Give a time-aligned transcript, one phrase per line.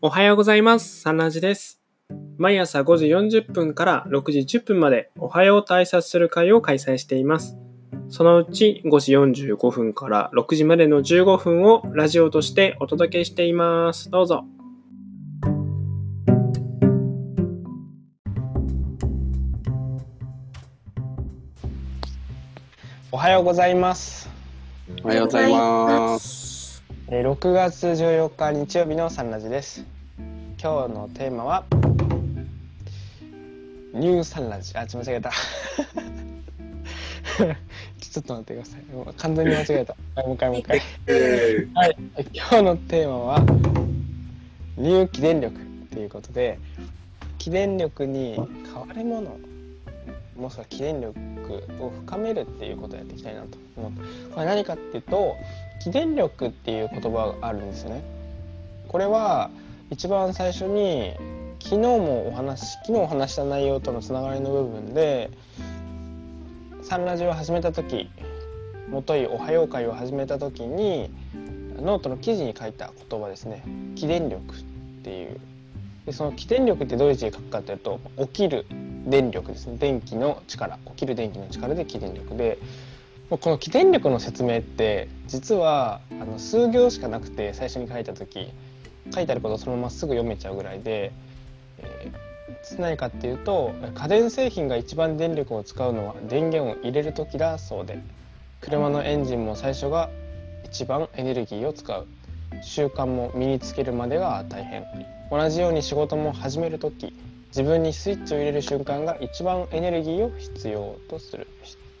[0.00, 1.00] おはようございます。
[1.00, 1.80] サンラジです。
[2.36, 7.56] 毎朝5時40分から6時10分までおはようと挨拶する会を開催しています。
[8.08, 14.08] そのうち5時45分から6時までの15分をラジオとしてお届けしています。
[14.08, 14.44] どうぞ。
[23.10, 24.30] おはようございます。
[25.02, 26.48] おはようございます。
[27.10, 29.97] えー6月14日日曜日のサンラジです。
[30.60, 31.64] 今日のテーマは
[33.94, 34.76] ニューサンラジ。
[34.76, 35.30] あ、ち間違えた。
[38.00, 38.82] ちょっと待ってください。
[38.92, 39.96] もう完全に間違えた。
[40.16, 40.80] はいもう一回もう一回。
[41.74, 41.96] はい。
[42.32, 43.38] 今日のテーマは
[44.76, 45.56] ニュー気電力
[45.92, 46.58] ということで、
[47.38, 49.30] 気電力に変わり者
[50.36, 51.16] もしくは気電力
[51.80, 54.00] を深めるっていうことをやっていきたいなと思って
[54.34, 55.36] これ何かっていうと
[55.82, 58.02] 気電力っていう言葉があるんですよね
[58.88, 59.50] これは
[59.90, 61.14] 一番最初に
[61.60, 65.30] 昨日もお話昨日お話した内容とのつながりの部分で
[66.82, 68.10] サンラジオを始めた時
[68.90, 71.10] もといおはよう会を始めた時に
[71.80, 73.62] ノートの記事に書いた言葉ですね。
[73.94, 74.62] 気電力っ
[75.04, 75.40] ていう。
[76.06, 78.66] でその気電力ってどういう字で書くかというと起きる
[79.06, 79.76] 電力ですね。
[79.78, 80.78] 電気の力。
[80.86, 82.58] 起きる電気の力で気電力で。
[83.30, 88.50] この気電力の説明って実はあの数行しかなくて最初に書いた時。
[89.12, 91.12] 書いてあることをそのまますぐ読めちゃうぐらいで、
[91.78, 92.28] えー
[92.78, 97.98] 何かっていうと家電製品が一番電力を使うのは電源を入れる時だそうで
[98.60, 100.10] 車のエンジンも最初が
[100.64, 102.06] 一番エネルギーを使う。
[102.62, 104.84] 習慣も身につけるまでが大変。
[105.30, 107.14] 同じように仕事も始める時
[107.48, 111.46] 自分にスイッチを入れる瞬間が一番エネルギーを必要とする。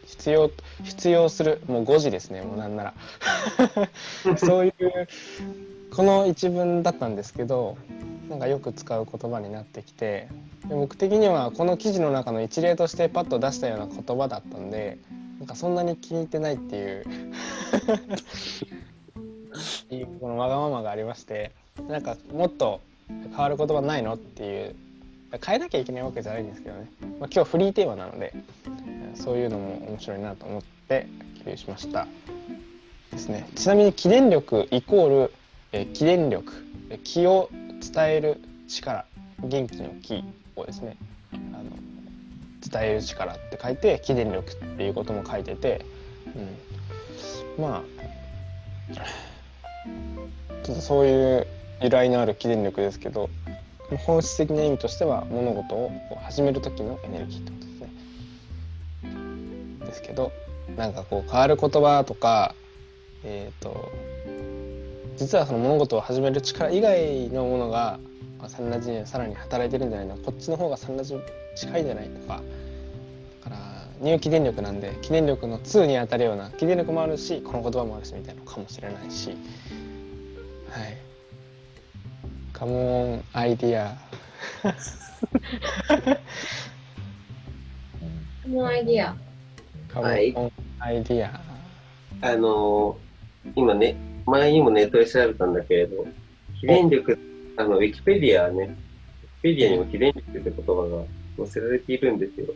[0.06, 0.50] 必要
[0.82, 1.60] 必要する。
[1.66, 2.42] もう5時ですね。
[2.42, 2.94] もうなんなら。
[4.36, 4.74] そういう
[5.98, 7.76] この一文だったんですけど
[8.30, 10.28] なんかよく使う言葉になってきて
[10.68, 14.96] で僕的にはこの記事の中の一例としてパッと出したような言葉だったんで
[15.40, 17.04] なんかそんなに気に入ってないっていう
[20.20, 21.50] このわがままがありまして
[21.88, 24.76] なんかもっと変わる言葉ないのっていう
[25.44, 28.32] 変えなきゃいけないわけじゃないんですけどね、まあ、今日フリーテーマなので
[29.16, 31.08] そういうのも面白いなと思って
[31.40, 32.06] 共有しました。
[33.10, 33.48] ですね。
[33.56, 35.32] ちなみに気電力イコール
[35.72, 36.52] えー気電力
[37.04, 39.04] 気を伝える力
[39.40, 40.24] 元気の気
[40.56, 40.96] をですね
[41.32, 41.64] あの
[42.60, 45.84] 伝える力って書いて気電力っていうことも書いてて、
[47.58, 47.82] うん、まあ
[50.62, 51.46] ちょっとそういう
[51.82, 53.30] 由来のある気電力ですけど
[54.04, 55.92] 本質的な意味としては物事を
[56.22, 57.88] 始める時のエネルギーってことですね。
[59.86, 60.32] ですけど
[60.76, 62.54] なんかこう変わる言葉とか
[63.24, 63.90] えっ、と
[65.18, 67.98] 実はその物事を始める力以外のものが
[68.38, 70.16] まあサンラジにはさらに働いてるんじゃないの。
[70.16, 71.16] こっちの方がサンラジ
[71.56, 72.40] 近いんじゃないとか。
[73.44, 73.56] だから
[74.00, 79.30] 入気電力なんで気電力の2に当たるような気電力もあるしこの言葉もあるしみたいなのかもしれないし。
[79.30, 79.38] はい。
[82.52, 83.96] カモンアイディア。
[88.48, 89.16] もうアイディア。
[89.92, 90.34] カモンはい
[90.78, 91.40] アイディア。
[92.20, 93.08] あのー
[93.56, 93.96] 今ね、
[94.28, 96.06] 前にもネットで調べたんだけれど、
[96.60, 97.18] 非電力、
[97.56, 98.76] あの、ウィキペディアね、ウィキ
[99.42, 101.04] ペディアにも非電力って言葉が
[101.36, 102.46] 載せられているんですよ。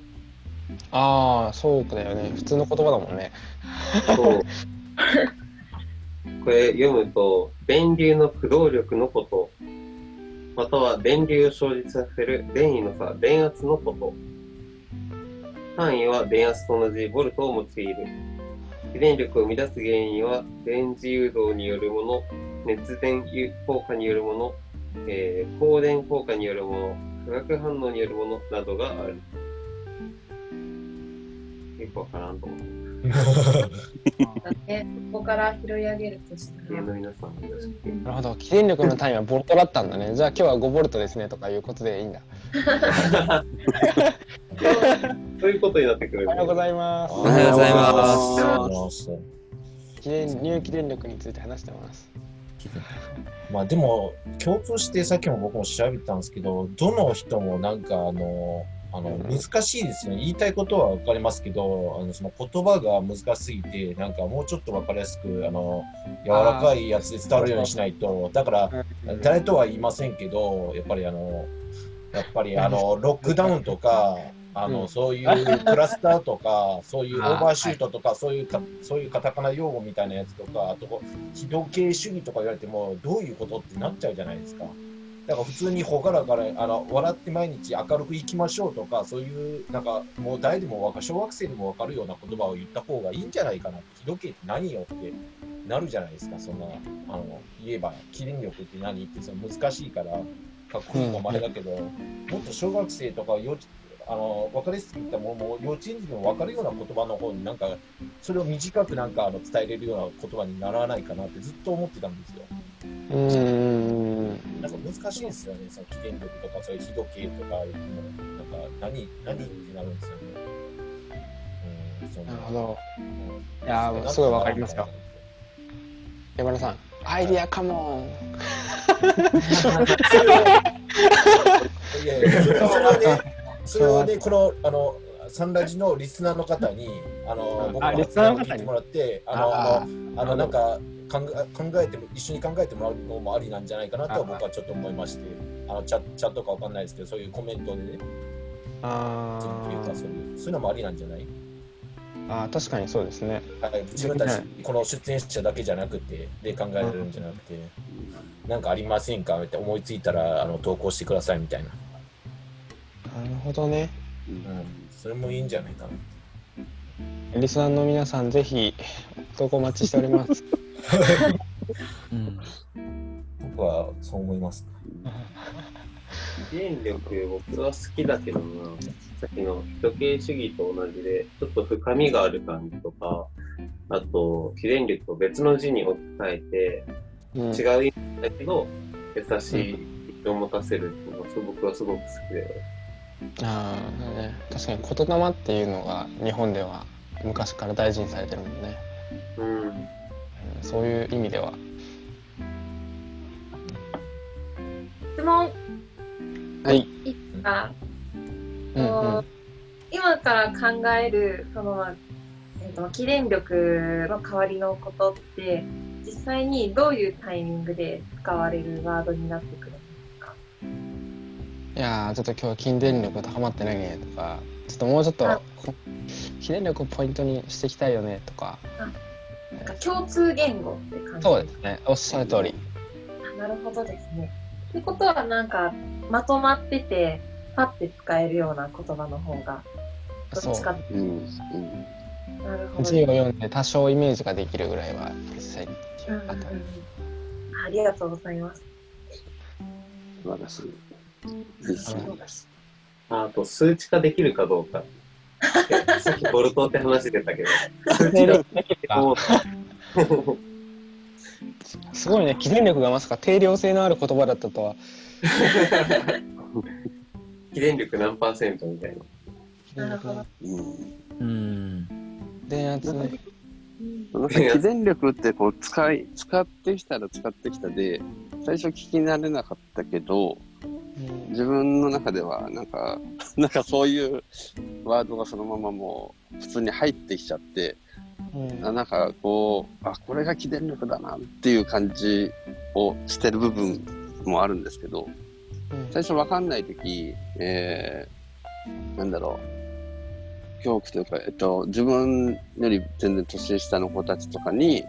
[0.91, 3.31] ああそうだよね普通の言葉だもんね
[4.17, 4.41] そう。
[6.45, 9.51] これ読むと、電流の駆動力のこと、
[10.57, 14.13] または電流を生じさせる電位の差、電圧のこと。
[15.77, 17.97] 単位は電圧と同じボルトを用いる。
[18.93, 22.23] 非電力を生み出す原因は、電磁誘導によるもの、
[22.67, 23.25] 熱電
[23.67, 24.55] 効果によるもの、
[25.07, 29.21] えー光電効果によるもの、化学反応によるものなどがある。
[31.79, 32.83] 結構わからんと思う。
[34.69, 36.81] ね、ここから拾い上げるとしたら。
[36.81, 37.87] 皆さんよろしく。
[37.87, 42.21] なるほど気電力の単位はボルトだったんだねじゃあ今日は5ボルトですねとかいうことでいいんだ
[45.41, 46.27] そういうことになってくる。
[46.27, 47.15] おはようございます。
[47.15, 49.11] おはようございます。
[50.01, 52.11] 気電入気電力について話してます。
[53.51, 59.23] まあでも共通してさっきも僕も調べたんですけどどの人もなんかあのあのうん。
[59.29, 60.19] 難しいですよね。
[60.21, 65.85] 言いたいことは分かりますけどあのその言葉が難しすぎてなんかもうちょっと分かりやすくあの
[66.25, 68.71] 柔らかいやつで伝わるようにしないとだから
[69.23, 71.47] 誰とは言いませんけどやっぱりあの
[72.13, 74.19] やっぱりあのロックダウンとか
[74.55, 81.01] あの、うんそういうクラスターとか そういうオーバーシュートとかそういうかそういうカタカナ用語みたいなやつとかあと
[81.35, 84.65] 非同型主義とか言われてもどういうことってなっちゃうじゃないですか。
[85.27, 95.13] だから普通にほがらかなあの笑って毎日明るく生きましょうとかそういうなんかもう誰でもわか小学生でも分かるような言葉を言った方がいいんじゃないかなってひどけって何よって
[95.69, 96.41] なるじゃないですか。
[96.41, 96.67] そんな
[97.09, 100.21] あの言えば記念力って何ってその難しいから
[100.73, 103.67] かっこいいのもあれだけど、もっと小学生とか幼稚
[104.07, 107.77] あの分かりやすく言ったものも幼稚園児でも分かるような言葉の方になんか
[108.21, 112.43] それを短くなんかあの伝えれるような言葉にならないかなってずっと思ってたんですよ。
[113.11, 114.29] うーん。
[114.61, 117.73] なんか難しいんですよね、その記念力とかそういう日時計とかなんか
[118.81, 120.23] 何何ってなるんですよね。
[122.19, 122.77] うん、なるほど。
[122.99, 123.05] うん
[123.65, 124.89] いやーすごいわかりますよ。
[126.37, 128.09] 山田さん、アイディアカモン。
[132.03, 133.32] いやいや、それはね、
[133.65, 134.97] それはね、この、あの、
[135.29, 136.89] サンラジのリスナーの方に、
[137.27, 138.51] あの、僕のあリスナーの方に？
[138.51, 140.79] 聞いてもらって、あの、ああの、あのなんか、
[141.11, 145.25] 考え考えても、一緒に考えてもらうのもありなんじゃないかなと僕はちょっと思いまして、
[145.69, 147.99] あの、チャチャットかわかんないですけど、そういうコメントでね、
[148.83, 151.27] あっていうか、そういう、そういうのもありなんじゃない？
[152.29, 153.43] あー、確かにそうですね。
[153.61, 157.59] はい、自分たち、この出演者だけじゃなくて、で考えるんじゃなくて、
[158.49, 159.41] なんかありませんか？
[159.43, 161.71] って思いついたら、あの、投稿してくださいみたいな。
[163.17, 163.91] なるほどね。
[164.29, 167.41] うん、それもいいんじゃないかな。
[167.41, 168.75] リスナーの皆さん、ぜひ、
[169.37, 170.45] 投稿お待ちしております。
[172.13, 172.39] うん。
[173.57, 174.67] 僕はそう思います。
[176.51, 178.45] 記念力、僕は好きだけどな、
[179.21, 183.27] さっきの時計主義と同じで、ちょっと深みがある感じとか、
[183.89, 186.85] あと、記念力を別の字に置き換えて、
[187.35, 188.67] うん違う意味だけど、
[189.17, 189.79] 優し
[190.25, 192.63] いを持たせるっていうのが、僕はすごく好きで。
[193.43, 196.85] ああ、ね、確かに言霊っていうのが日本では
[197.25, 198.77] 昔から大事にされてるもんね。
[199.39, 199.63] うん。
[199.63, 199.89] うん
[200.63, 201.53] そういう意味では。
[205.15, 205.51] 質問
[206.65, 206.87] はい。
[207.05, 207.73] いいか、
[208.15, 209.25] うんうん。
[209.91, 211.85] 今から考えるその、
[212.63, 215.65] えー、と記念力の代わりのことって
[216.07, 219.72] 実際にどういうタイミングで使われるワードになってくるんですか？
[221.75, 225.43] いやーちょっと今日は筋電力高まってないねとか、ちょっともうちょっと
[226.41, 228.59] 筋電力をポイントにしていきたいよねとか。
[229.53, 231.81] なんか共通言語って感じそうですね。
[231.87, 232.55] おっしゃる通り。
[233.35, 234.31] あなるほどですね。
[234.71, 235.73] ってことはなんか
[236.11, 237.23] まとまってて
[237.57, 239.63] パッて使えるような言葉の方が
[240.35, 241.01] どそうっちかってうん。
[241.01, 241.87] うん。
[242.45, 245.73] なるほど、字を読んで多少イメージができるぐらいは実際に。
[246.09, 246.83] うんうんうん
[247.65, 248.63] ありがとうございます。
[250.23, 250.92] 素晴らしい。
[251.29, 252.49] いい質問です。
[253.09, 254.83] ああと、数値化できるかどうか。
[256.01, 257.49] さっきボルトって話出たけど、
[257.95, 259.43] 数値化できるかどうか。
[261.93, 262.37] すごいね。
[262.39, 264.75] 記念力がまさか定量性のある言葉だったとは。
[267.55, 268.97] 記念力何パーセントみたい
[269.77, 269.89] な。
[269.89, 270.27] なるほど。
[270.43, 270.89] うん。
[271.21, 272.49] うん。
[272.49, 273.11] 電圧ね。
[274.13, 278.01] なんか記念力ってこう使い、使ってきたら使ってきたで、
[278.45, 280.52] 最初聞き慣れなかったけど、うん
[281.31, 283.01] 自分の中ではなんか、
[283.37, 284.23] なんかそういう
[284.85, 287.77] ワードがそのままもう普通に入ってきちゃって、
[288.35, 288.67] うん。
[288.67, 292.31] あなんかこう、あ、これが記念力だなっていう感じ
[292.75, 293.81] をしてる部分
[294.25, 295.09] もあるんですけど、
[295.91, 304.85] 最初わかんないとき、えー、なんだろう、恐怖というか、えっと、自分より全然年下の子たちとかに、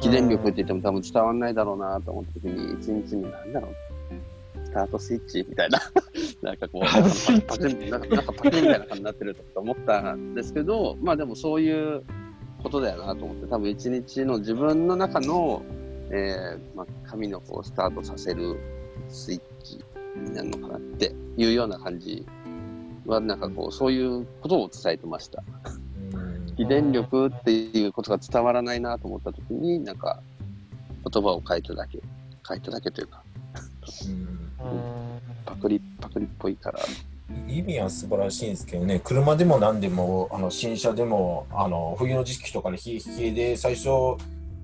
[0.00, 3.93] 記念力って言っても多分伝わんないだろうなと思ったときに、一日になんだろう、ス
[4.74, 5.80] タートスイッチみたいな、
[6.42, 7.08] なんかこう、なんか
[7.46, 12.02] パチン、なんかなんかパチンみたいな感じになってると思ったんですけど、まあでもそういう
[12.62, 15.62] ことだよなと思って、多分一日の自分の中の、
[16.10, 18.58] えー、まあ、紙のこうスタートさせる
[19.08, 19.78] スイッチ
[20.16, 22.26] になるのかなっていうような感じ
[23.06, 25.44] は、なんかこう、そういうことを伝えてました。
[26.14, 26.56] うん。
[26.56, 30.20] 記念力っていうことが伝わらないなと思ったときに、なんか、
[31.08, 32.00] 言葉を変えただけ、
[32.48, 33.22] 変えただけというか、
[34.06, 34.33] うん
[35.44, 36.80] パクリ、パクリっぽいから、
[37.48, 43.88] 意味は素晴らしいんですけどね、車でも何でも、あの新車でも、あの冬の時期とかで冷え冷えで、最初、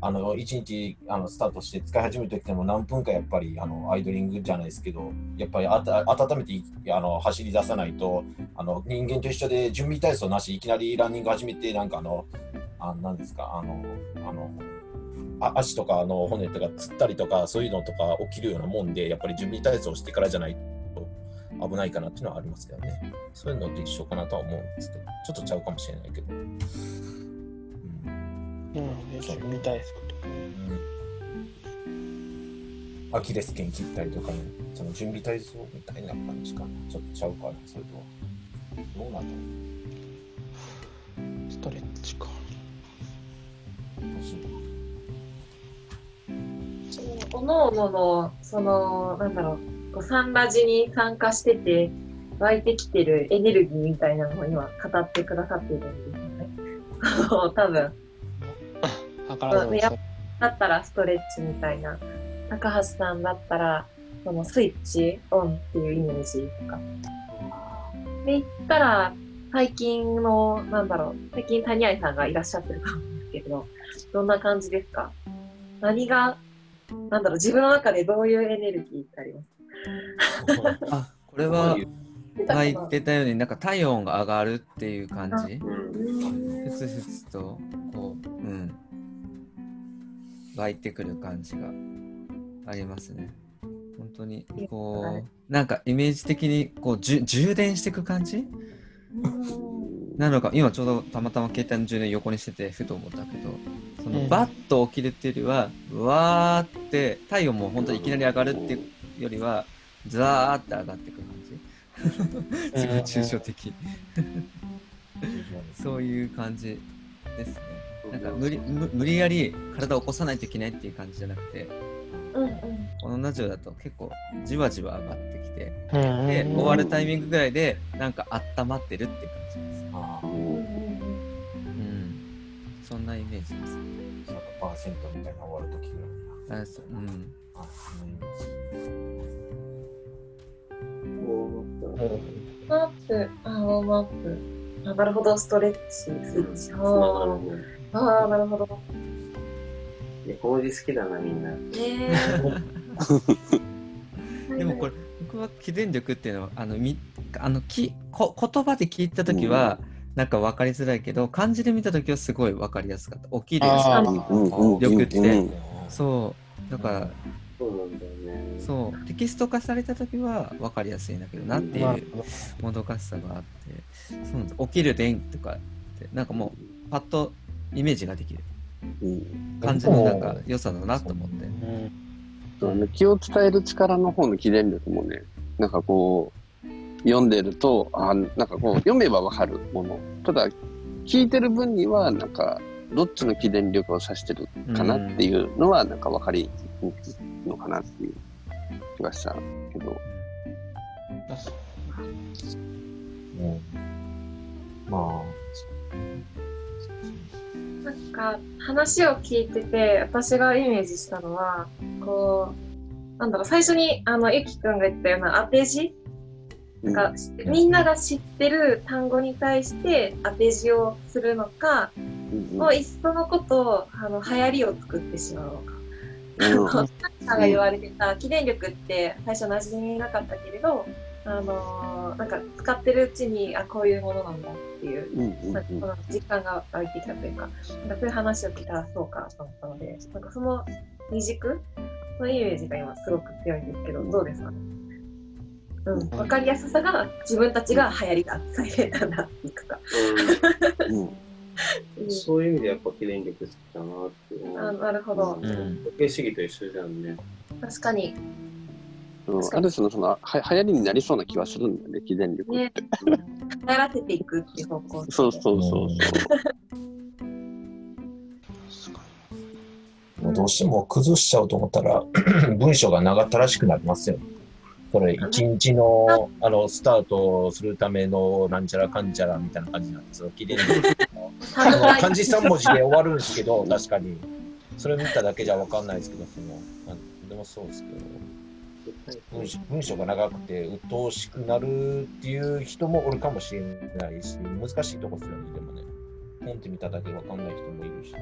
[0.02, 8.24] あの1日あのスタートして使い始めるときでも何分かやっぱりあのアイドリングじゃないですけど、やっぱりあた温めてあの走り出さないと
[8.60, 12.26] あの、人間と一緒で準備体操なし、いきなりランニング始めて、なんかあの、
[12.78, 13.82] あなんですか、あの、
[14.16, 14.50] あの、
[15.40, 20.56] 足とかの骨とかつったりとか、そういうのとか起きるようなもんで、やっぱり準備体操してからじゃない
[20.94, 21.08] と
[21.68, 23.12] 危ないかなっていうのはありますけどね。
[23.32, 26.32] そういうのと一緒かなとは思うんですけど、ちょっとちゃうかもしれないけど。
[26.32, 26.58] うん
[28.72, 28.84] うん、
[29.50, 29.92] 見たいです。
[33.12, 34.38] アキレス腱切ったりとかね、
[34.72, 36.66] その準備体操みたいな感じかな。
[36.88, 38.02] ちょっとちゃうかな、それとは。
[38.96, 39.24] どうなんだろ
[41.50, 42.28] ストレッチか。
[47.40, 51.90] おのおのの、その、なんだろう、こうサンラジに参加してて、
[52.38, 56.48] 湧いてきてるエネルギーみたいなのを今語ってくださっているんですよね。
[57.54, 57.92] 多分。
[59.28, 59.92] 計らずもや
[60.40, 61.98] だったらストレッチみたいな。
[62.50, 63.86] 高橋さんだったら、
[64.24, 66.78] そのスイッチオンっていうイメージとか。
[68.26, 69.12] で、言ったら、
[69.52, 73.66] 最近の、なんだろう、最近谷愛さんがいらっしゃってるかもですけど、
[74.12, 75.10] どんな感じですか？
[75.80, 76.36] 何が、
[77.10, 79.46] なんだろう、自分の中でどういうエネルギーってあります？
[80.90, 81.88] あ、これはそういう
[82.48, 85.54] 書いてたように、なんか体温が上がるっていう感じ？
[85.54, 87.58] うんふつふつと、
[87.92, 88.72] こう、うん。
[90.56, 91.68] 湧いてくる感じが
[92.66, 93.30] ありますね。
[93.98, 98.46] 本当に、こう、なんかイメージ的に、こう、充電していく感じ？
[100.16, 103.54] なのか、今ちょうどたまたま携帯の充電横にしてて、ふと思ったけど、
[104.02, 108.76] そのうんバッと起きるっていうよりは、うわーって、体温も本当にいきなり上がるってい
[109.18, 109.66] うよりは、
[110.06, 111.50] ザーって上がっていく感じ。
[112.80, 113.72] すごい抽象的。
[115.82, 116.80] そういう感じ
[117.36, 117.60] ですね。
[118.12, 121.68] なんか無理無無理やり体を起こさないといけないっていう感じじゃなくて、
[122.34, 122.50] うんうん。
[123.02, 124.10] このラジオだと結構
[124.44, 128.26] じわじわ上がってきて、うんで、終わるタイミングぐらいでなんか
[128.56, 130.79] 温まってるって感じです。
[132.90, 133.78] そんなイメージです。
[134.60, 135.94] あ、100%みたいな終わるときぐ
[136.52, 137.06] らいあそううん。
[137.06, 137.12] な。
[137.54, 138.90] あ、そんなイメージ。
[141.04, 144.90] ウォームアップ、あ、ウォームアップ。
[144.90, 146.72] あ、なるほど、ストレッチ、スイッチ。
[146.72, 148.66] ああー、なるほど。
[150.26, 151.50] 猫文字好きだな、みんな。
[151.50, 151.58] ね
[154.50, 154.56] え。
[154.58, 156.98] でもこれ、僕は起電力っていうのは、あの、み
[157.38, 159.78] あのきこ言葉で聞いたときは、
[160.20, 163.40] なんか分かりづらいけど、漢字で見たときはすごい分かりやすかった。
[163.40, 163.66] 起きる。
[163.66, 165.18] あうんうんうん力って。
[165.18, 165.50] うん。
[165.88, 166.34] そ
[166.68, 166.70] う。
[166.70, 167.10] だから、
[167.58, 168.60] そうなんだよね。
[168.60, 172.04] そう、テキスト化されたときは分かりやすいんだけどなっていう
[172.60, 176.52] もどかしさがあって、そう起きる電とかって、なんかも
[176.86, 177.32] う、パッと
[177.74, 178.40] イメージができる。
[179.00, 179.58] うん。
[179.62, 181.46] 感じのなんか良さだなと思って。
[181.46, 181.92] うん
[182.60, 182.88] そうね。
[182.92, 185.22] 気を伝える力の方の起電力もね、
[185.56, 186.39] なんかこう、
[187.04, 189.98] 読んでると、あなんかこう、読めばわかるもの。
[190.24, 190.48] ただ、
[191.04, 192.60] 聞いてる分には、なんか、
[192.92, 196.50] どっちの起電力を指してるかなっていうのは、なんか分かり
[196.82, 196.96] にく
[197.46, 198.14] いのかなっていう
[198.96, 199.34] 気がした
[199.72, 199.96] けど。
[203.38, 203.60] うん。
[204.90, 205.22] ま
[207.84, 211.68] なんか、話を聞いてて、私がイメージしたのは、
[212.04, 212.52] こ
[213.16, 215.94] う、なんだろう、最初に、あの、ゆきくんが言ったような当て字
[216.82, 217.12] なんか、
[217.46, 222.10] みんなが知ってる単語に対して当て字をするのか、うん
[222.56, 225.72] もういっそのこと、あの、流行りを作ってしまうのか。
[226.38, 226.86] うん。
[227.26, 230.86] が言われてた起電力って最初馴染みなかったけれど、
[231.24, 235.64] あのーなんか使ってるうちにあこういうものなんだっていう、うんうんなん。
[235.64, 237.56] かその実感が湧いてきたというかなんか
[237.96, 240.64] そういう話を聞いたらそうかと思ったのでなんかその
[241.10, 241.60] 二軸
[242.18, 244.56] のイメージが今すごく強いんですけどどうですかね？
[245.86, 249.78] うん、分かりやすさが自分たちが流行りだ最先端だっていくか、
[252.08, 254.58] そういう意味でやっぱ記念力好きだなっていう。
[254.58, 255.84] あなるほど、うん。
[255.84, 257.16] 時計主義と一緒じゃんね。
[257.60, 258.14] 確かに。
[258.14, 258.40] うん
[259.52, 262.66] ある種のそのは流行りになりそうな気はするんだよね、起電力ね。
[262.66, 262.80] って。
[262.80, 263.20] 流行
[263.66, 265.06] らせていくっていう方向。
[265.08, 265.88] そうそうそうそう。
[270.20, 272.02] あ、もうどうしても崩しちゃおうと思ったら、
[272.58, 274.39] 文章が長ったらしくなりますよね。
[274.92, 280.30] これ、一日の、あの、スタートするための、なんちゃらかんちゃらみたいな感じなんですよ。
[280.36, 280.64] 記念日
[281.56, 284.16] あの漢字3文字で終わるんですけど、確かに。
[284.78, 286.48] それ見ただけじゃわかんないですけど、その、
[286.88, 288.04] なんでもそうですけど。
[289.32, 293.60] 文章文章が長くて鬱陶しくなるっていう人もおるかもしれ
[293.96, 295.82] ないし、難しいとこですよね、でもね。
[296.44, 298.14] 本って見ただけわかんない人もいるし。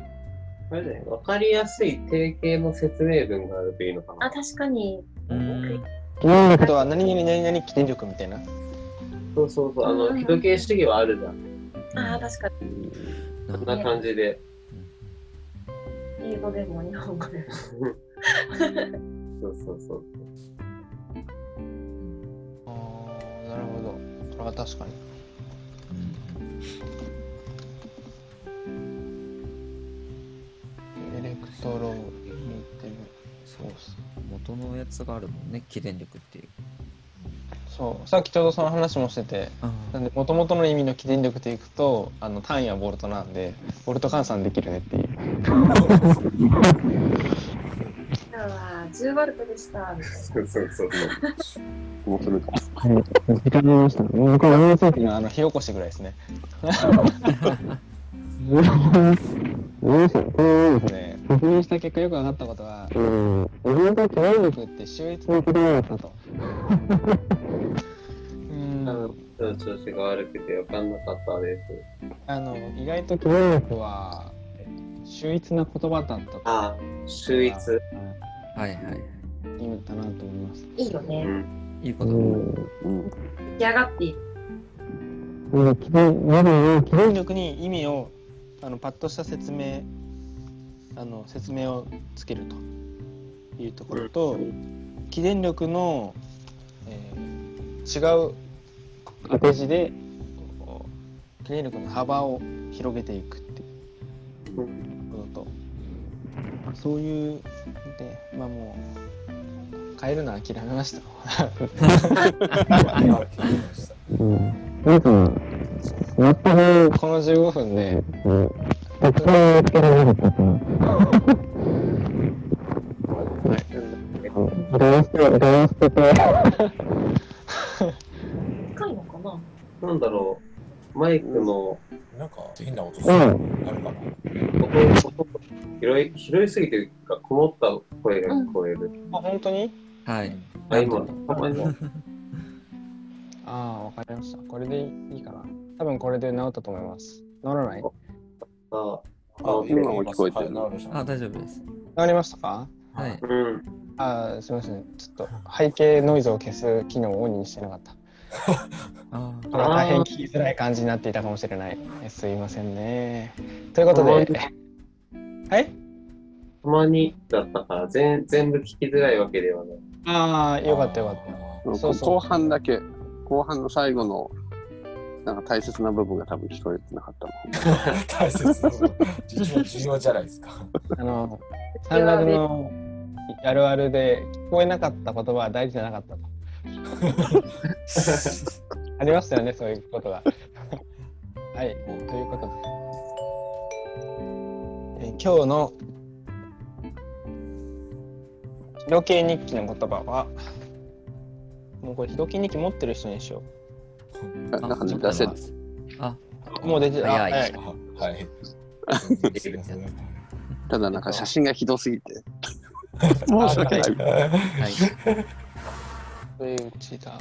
[0.71, 4.27] あれだね、わかりやすい定型の説明文があるといいのかな。
[4.27, 5.83] あ確かにうん。
[6.21, 8.39] 起電力とは何々何々起電力みたいな。
[9.35, 11.49] そうそうそう、あの、うん時計主義はあるじゃん。
[11.97, 12.91] ああ確かに
[13.53, 14.41] こんな感じで。
[16.21, 17.45] 英語でも日本語でも
[19.41, 20.03] そうそうそう。
[22.67, 23.91] ああ、なるほど。
[24.37, 24.93] これは確かに。
[31.19, 32.01] エレクトロミ
[32.83, 32.89] テ
[33.45, 33.97] そうっす
[34.47, 36.49] 元のやつがあるもんね起電力っていう。
[37.69, 38.09] そう。
[38.09, 39.51] さっきちょうどその話もしてて
[39.93, 43.55] なんで元々の意味の起電力でいくとあの単位はボルトなんで
[43.87, 45.09] ボルト換算できるねっていう。
[48.39, 49.97] 今日は10ワルトでした。
[50.03, 50.91] そうそうそう。
[52.07, 52.41] 面白い。
[52.41, 52.53] か
[52.89, 53.05] も。
[53.45, 56.15] 時間見ました僕は思いあの火起こしぐらいですね。
[60.91, 66.13] ね、確認した結果よく分かったことは、うん、日本語起電力って秀逸な言葉だったと。
[68.51, 69.57] うん。
[69.59, 70.91] 調子が悪くて分かん。
[70.91, 71.63] なかったです。
[72.27, 74.33] あの意外と起電力は
[75.05, 76.41] 秀逸な言葉だったと。
[76.45, 76.75] あ、
[77.07, 77.55] 秀逸。
[77.55, 77.79] は
[78.57, 79.19] いはい
[79.61, 80.67] 意味だなと思います。
[80.77, 81.45] いいよね。
[81.83, 83.11] いいことうん。
[83.59, 84.19] 仕上がっている。
[85.53, 88.11] うん、起電まず起電力に意味を
[88.63, 89.83] あのパッとした説明
[90.99, 91.87] あの説明を
[92.17, 92.57] つけると
[93.63, 94.37] いうところと、
[95.11, 96.15] 起電力の、
[96.89, 97.29] えー
[97.89, 98.35] 違う
[99.31, 99.91] 当て字で
[101.45, 102.39] 起電力の幅を
[102.71, 103.65] 広げていくってい
[104.53, 104.67] うこ
[105.35, 105.47] とと
[106.75, 107.41] そういう
[107.99, 108.77] でまあも
[109.27, 111.01] う変えるのは諦めました。
[114.19, 114.37] うん、
[114.85, 115.33] なんか、
[116.17, 118.51] 全くこの15分で、うん、
[119.13, 120.49] たくさん見つけられなかったから。
[123.49, 123.59] はい。
[124.71, 126.03] ガラスと、ガラスとか。
[128.75, 129.41] 深いのかな
[129.89, 130.39] なんだろ
[130.95, 130.99] う。
[130.99, 131.79] マイクの
[132.19, 133.15] なんか変な音うする。
[133.15, 133.39] あん。
[133.39, 133.91] るかな
[134.65, 134.67] 音、
[135.09, 135.27] 音
[135.81, 138.91] 拾い、拾いすぎてるか、こもった声が聞こえる。
[139.13, 139.73] あ、本当に？
[140.05, 140.37] はい
[140.71, 141.65] あ、今、たまに。
[143.47, 144.39] ああ、わかりました。
[144.49, 145.45] これでいいかな。
[145.79, 147.23] 多分これで治ったと思います。
[147.23, 147.83] 治らない？
[147.83, 147.89] 治
[148.71, 149.01] あ、
[149.45, 150.51] あ今も聞こえてる
[150.93, 151.63] あ大丈夫です
[152.07, 152.69] りましたか？
[152.95, 153.63] はいうん。
[153.97, 154.85] ああ、すみません。
[154.97, 157.93] ちょっと背景ノイズを消す機能をオンにしてなかった。
[159.11, 161.79] あ大変聞きづらい感じになっていたかもしれない。
[162.05, 163.33] えすいませんね。
[163.75, 164.27] ということで、はい？
[166.63, 169.79] たまにだったから、全全部聞きづらいわけではない。
[170.07, 171.75] ああ、よかったよかった。
[171.77, 172.81] そうそう後半だけ、
[173.25, 174.31] 後半の最後の、
[175.29, 177.33] なんか大切な部分が多分聞こえてなかったの。
[178.09, 180.67] 大切な重要重要じゃないですか。
[180.97, 181.39] あの、
[181.83, 182.71] サンラジの
[183.45, 186.21] あるあるで聞こえなかった言葉は大事じゃなかったと。
[189.01, 190.23] ありましたよね、そういうことが。
[191.55, 192.53] はい、ということで。
[195.01, 195.73] えー今日の
[198.87, 200.27] ヒロケ日記の言葉は、
[201.83, 203.43] もうこれヒロケ日記持ってる人にしよ
[204.53, 205.33] あなんか出せる。
[205.99, 206.17] あ
[206.63, 206.67] う。
[206.67, 207.59] もう出てあ早いあ
[208.03, 208.29] はい。
[210.71, 212.15] ただなんか写真がひどすぎて。
[213.29, 213.97] 申し訳ない。
[213.97, 214.29] は
[214.69, 215.49] い
[216.39, 217.19] 上内田。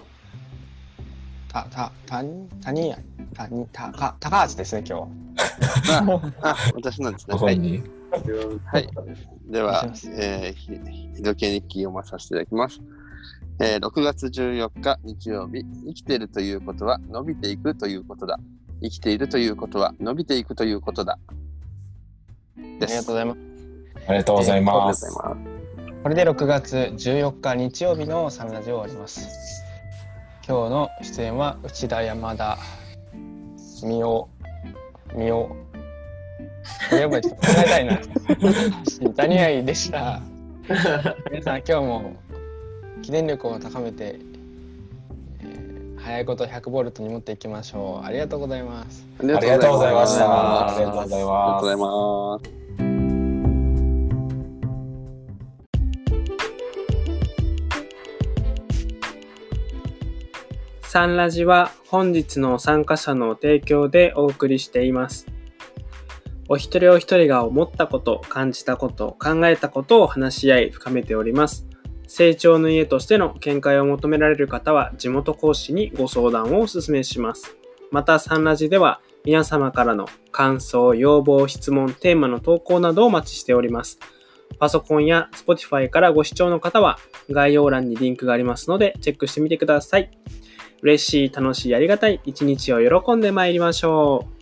[1.52, 2.98] た、た、たに、たにや、
[3.34, 5.12] たに、たか、高橋ですね、今日。
[6.42, 7.36] あ、私なんですね。
[7.36, 7.84] はい。
[8.66, 8.90] はい。
[9.50, 9.86] では
[10.18, 10.72] えー、ひ
[11.16, 12.80] ひどけ日記読まさせていただきます。
[13.60, 18.40] えー、6月14日日曜日、生きているということは伸びていくということだ。
[18.84, 21.18] 生きているということは伸びていくということだ。
[22.58, 22.96] ありです。
[22.98, 23.40] がとうございます。
[24.08, 25.06] ありがとうございまありす。
[25.06, 25.54] がとうございま
[25.96, 26.04] す。
[26.04, 29.64] これで6月14日日曜日のサンラジオを終わります。
[30.48, 32.58] 今日の出演は内田山田、
[33.84, 34.30] みお、
[35.16, 35.56] みお。
[36.92, 38.00] やっぱりちょっと考えたいな。
[39.18, 40.22] 谷愛でした。
[41.32, 42.16] 皆さん今日も
[43.08, 44.20] 記念力を高めて、
[45.40, 48.06] えー早いこと100ボルトに持っていきましょう。
[48.06, 49.08] ありがとうございます。
[49.18, 50.76] ありがとうございました。
[50.76, 51.08] ありがとうご。
[51.08, 52.40] ざいま
[60.84, 60.90] す。
[60.90, 65.28] サンラジは本日の参加者の提供でお送りしています。
[66.50, 71.68] お一人お一人が思ったこと、感じたこと、考えたことを話し合い深めております。
[72.08, 77.58] 成長の家としての見解を求められる方は地元講師にご相談をお勧めします。
[77.92, 84.00] またサンラジでは皆様からの感想、要望、質問、テーマの投稿などをお待ちしております。
[84.60, 86.98] パソコンや Spotify からご視聴の方は
[87.30, 90.10] 概要欄にリンクがありますのでチェックしてみてください。
[90.82, 94.37] 嬉しい、楽しい、ありがたい一日を喜んで参りましょう。